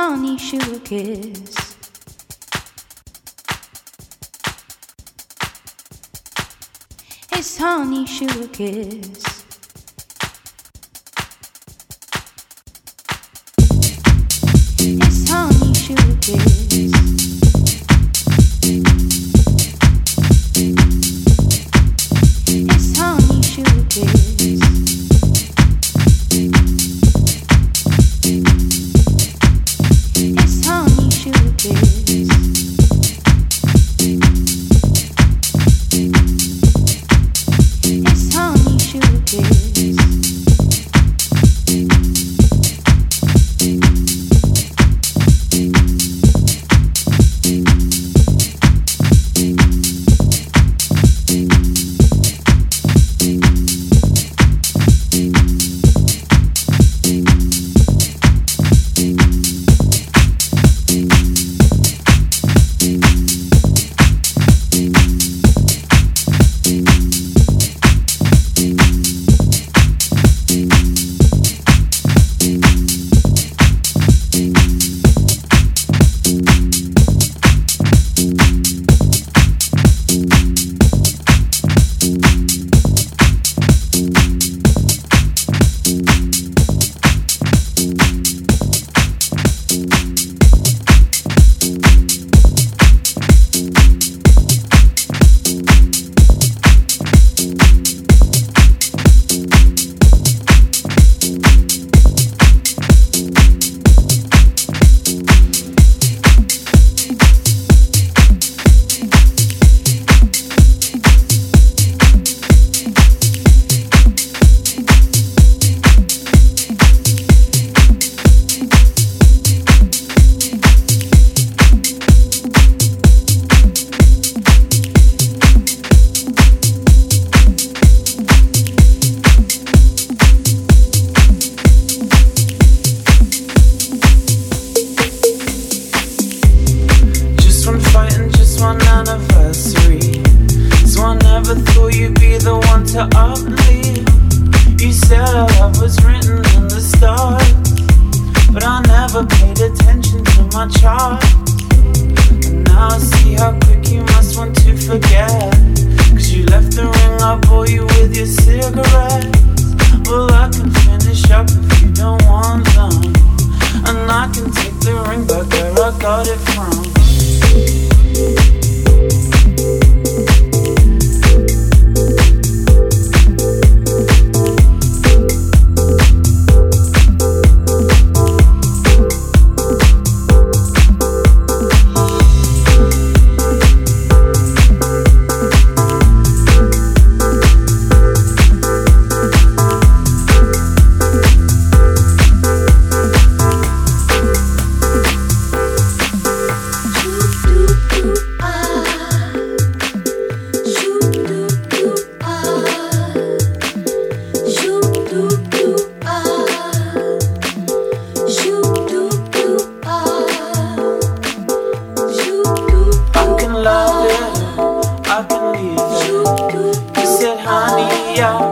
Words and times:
honey 0.00 0.38
sugar 0.38 0.78
kiss. 0.78 1.76
His 7.32 7.58
honey 7.58 8.06
sugar 8.06 8.46
kiss. 8.46 9.37
Honey, 218.18 218.47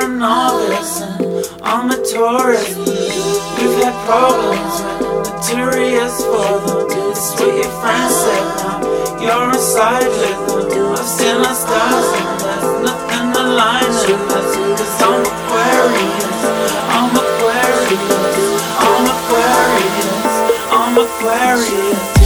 you're 0.00 0.10
a 0.10 0.18
novice 0.18 1.00
and 1.00 1.62
I'm 1.62 1.90
a 1.90 1.96
tourist. 1.96 2.78
We've 2.78 3.82
had 3.82 3.94
problems 4.06 4.74
with 5.00 5.32
materials 5.34 6.16
for 6.24 6.58
them. 6.66 7.10
It's 7.10 7.32
what 7.34 7.54
your 7.54 7.72
friends 7.80 8.14
said 8.14 8.46
now. 8.58 9.20
You're 9.20 9.50
inside 9.50 10.08
with 10.08 10.70
them. 10.70 10.92
I've 10.92 11.06
seen 11.06 11.38
the 11.42 11.54
stars 11.54 12.08
and 12.18 12.40
there's 12.40 12.84
nothing 12.86 13.26
with 14.06 14.36
us. 14.38 14.50
Cause 14.78 15.02
I'm 15.02 15.22
Aquarius, 15.26 16.38
I'm 16.94 17.16
Aquarius, 17.22 18.18
I'm 18.86 19.06
Aquarius, 19.14 20.34
I'm 20.70 20.94
Aquarius, 20.98 22.17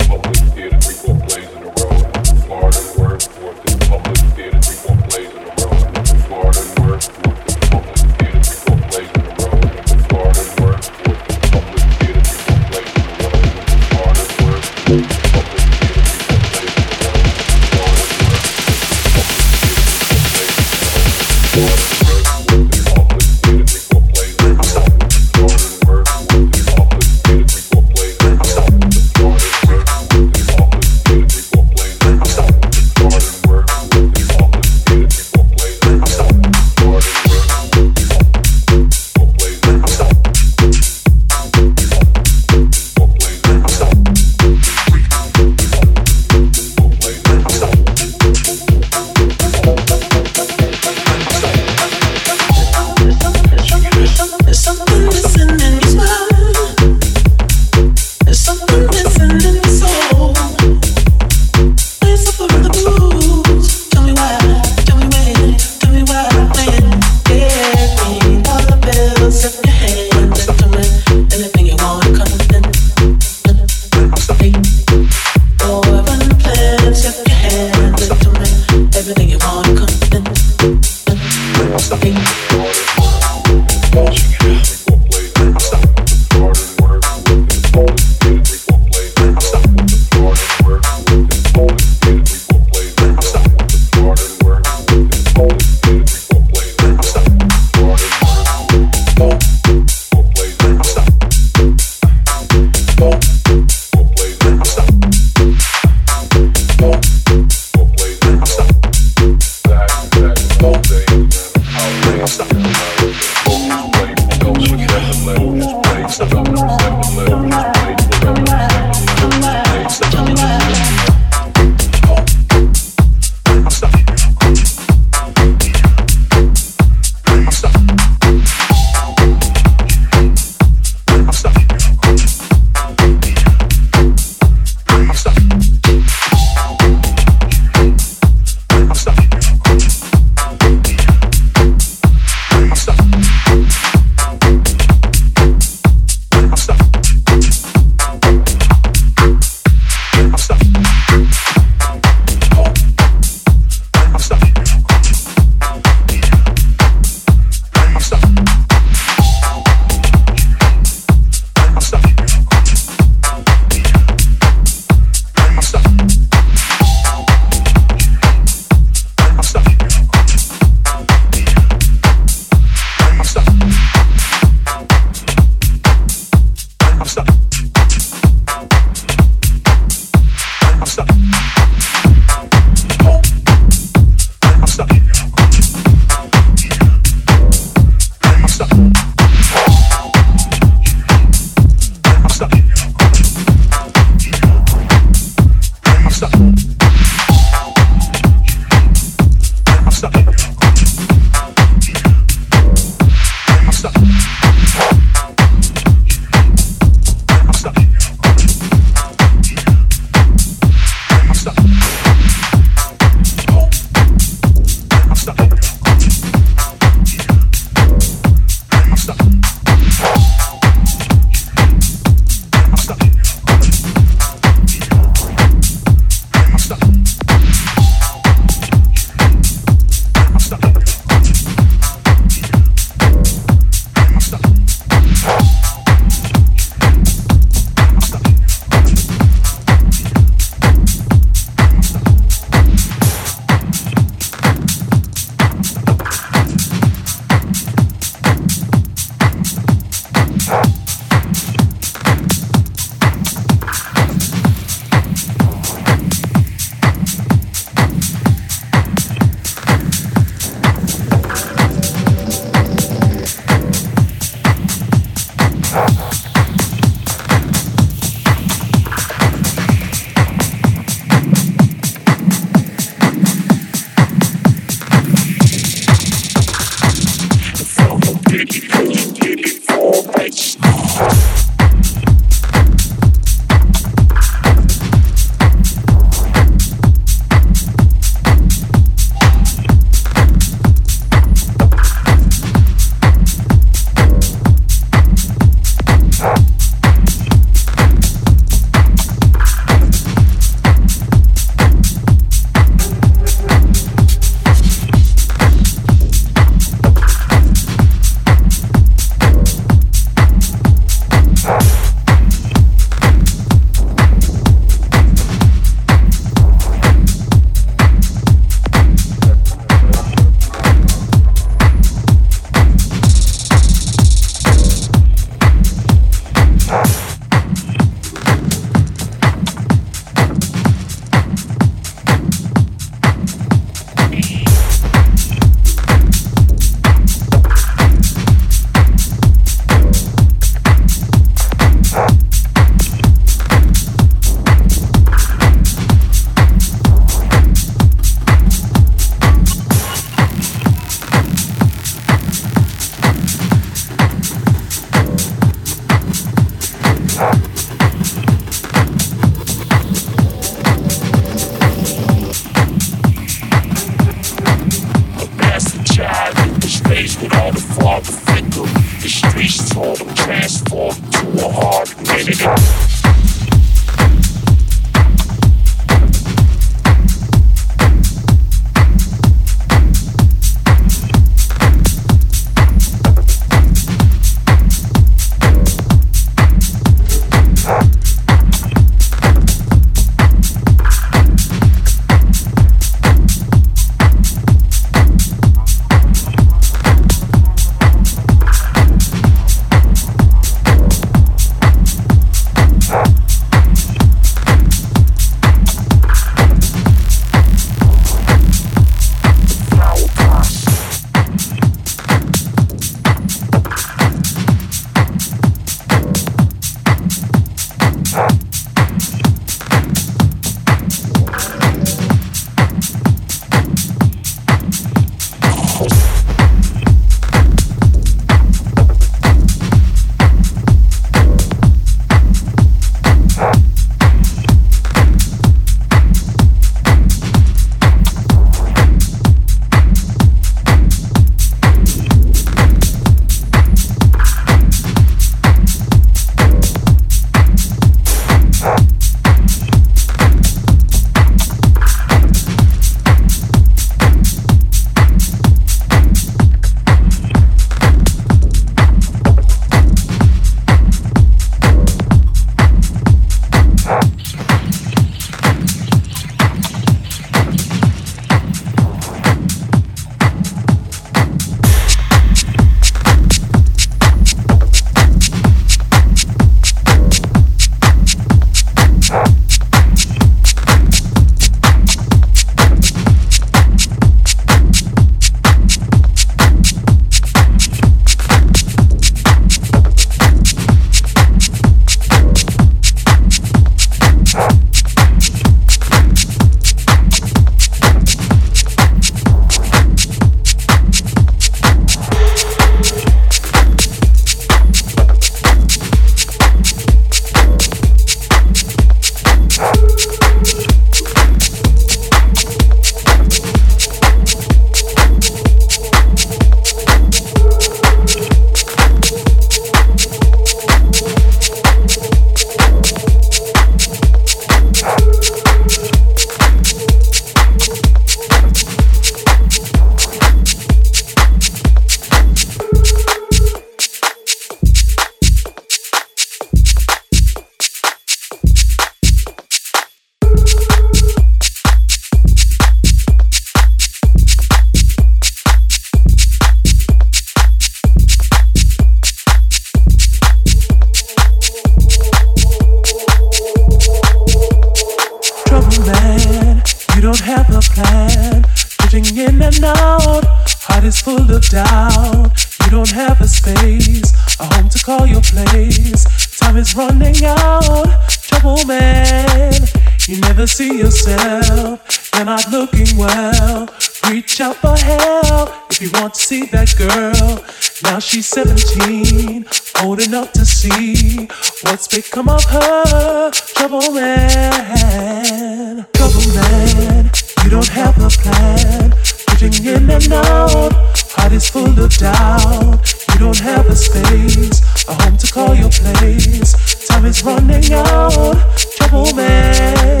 she's 578.08 578.26
17, 578.28 579.44
old 579.84 580.00
enough 580.00 580.32
to 580.32 580.44
see 580.46 581.28
what's 581.62 581.86
become 581.88 582.28
of 582.30 582.42
her. 582.44 583.30
Trouble 583.30 583.92
man, 583.92 585.86
trouble 585.92 586.26
man, 586.34 587.10
you 587.44 587.50
don't 587.50 587.68
have 587.68 587.96
a 587.98 588.08
plan. 588.08 588.94
Pitching 589.36 589.66
in 589.66 589.90
and 589.90 590.12
out, 590.12 590.72
heart 591.12 591.32
is 591.32 591.50
full 591.50 591.78
of 591.78 591.90
doubt. 591.98 592.94
You 593.12 593.18
don't 593.18 593.38
have 593.40 593.68
a 593.68 593.76
space, 593.76 594.88
a 594.88 594.94
home 594.94 595.18
to 595.18 595.30
call 595.30 595.54
your 595.54 595.70
place. 595.70 596.86
Time 596.88 597.04
is 597.04 597.22
running 597.22 597.72
out, 597.72 598.36
trouble 598.76 599.14
man. 599.14 600.00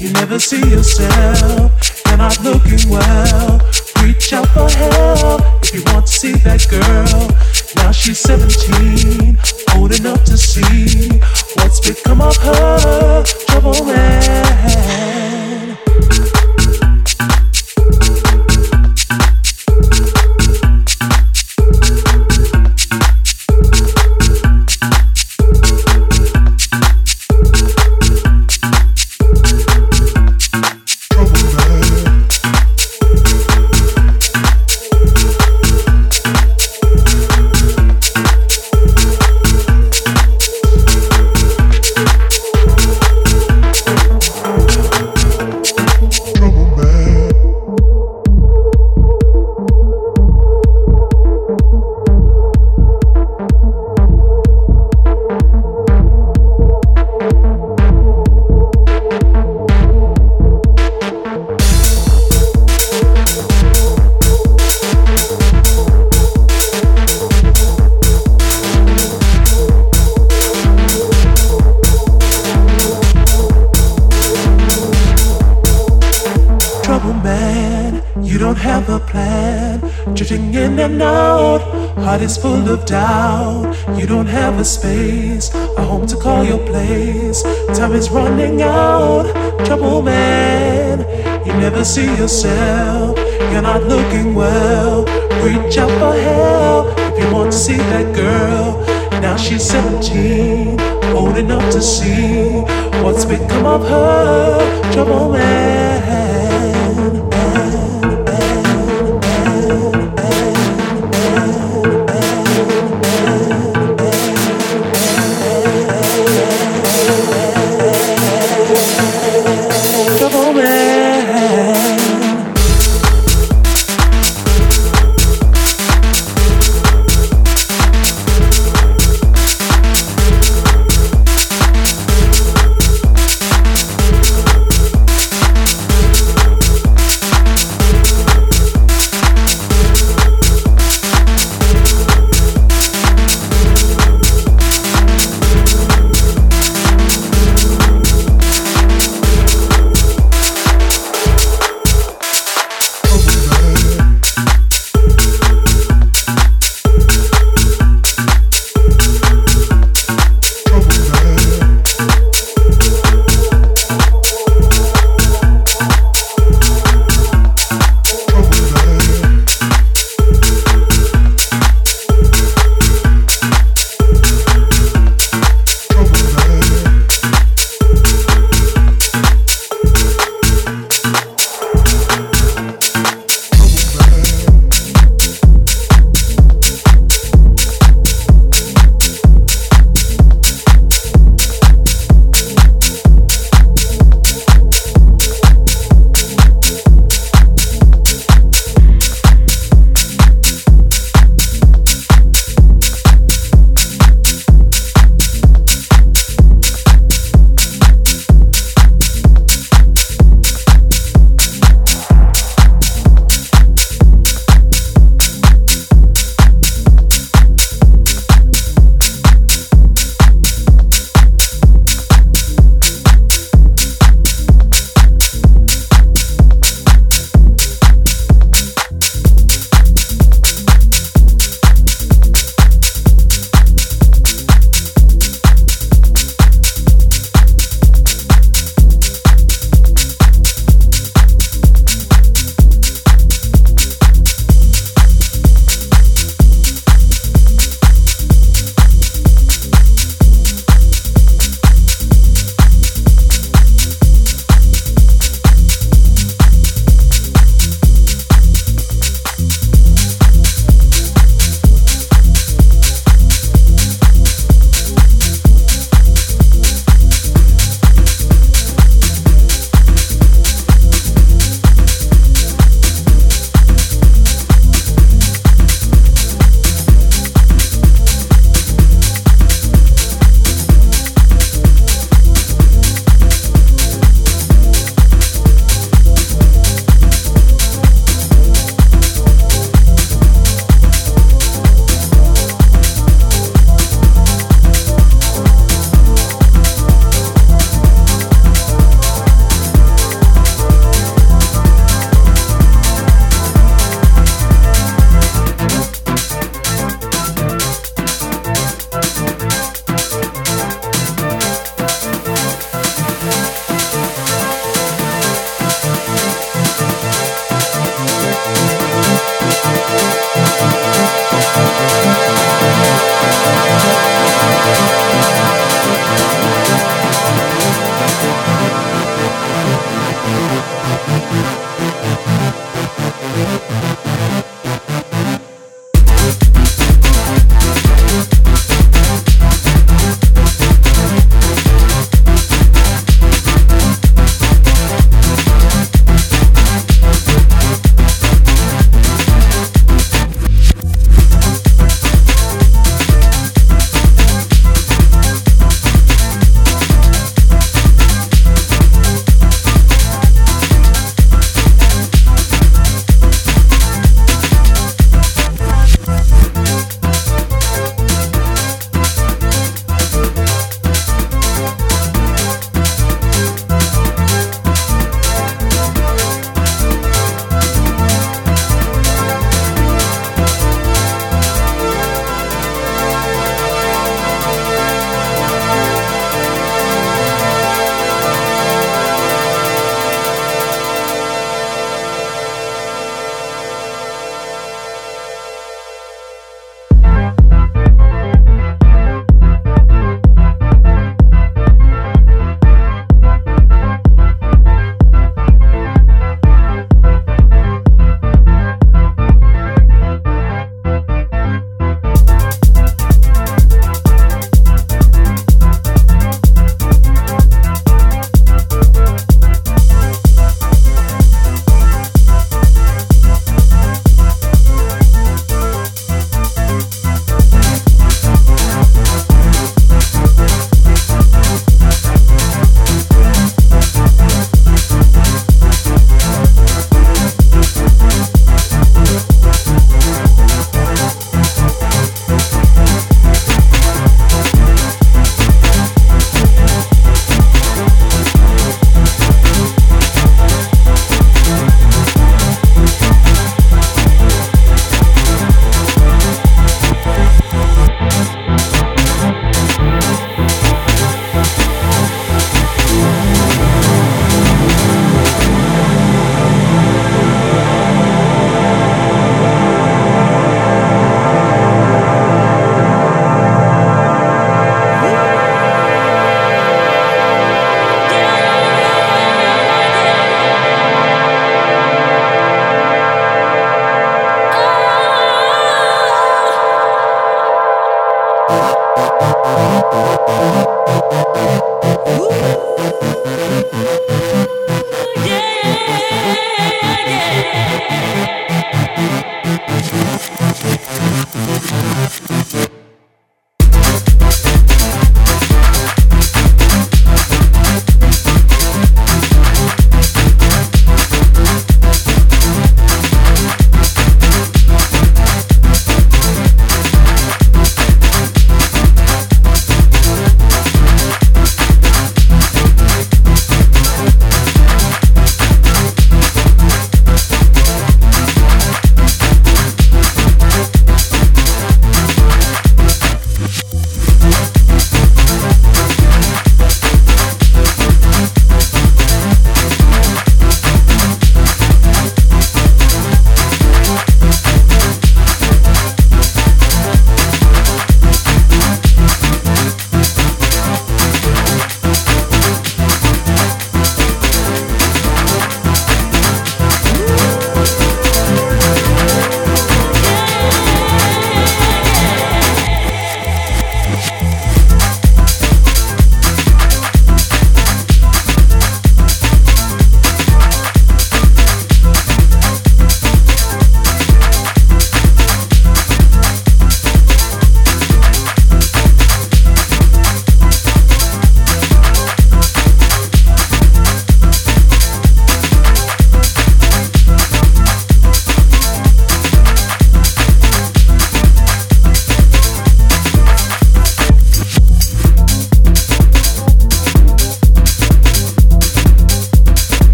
You 0.00 0.10
never 0.14 0.38
see 0.38 0.70
yourself 0.70 1.91
she's 8.12 8.20
17, 8.20 9.38
old 9.76 9.98
enough 9.98 10.22
to 10.24 10.36
see 10.36 11.08
what's 11.56 11.80
become 11.80 12.20
of 12.20 12.36
her. 12.38 13.01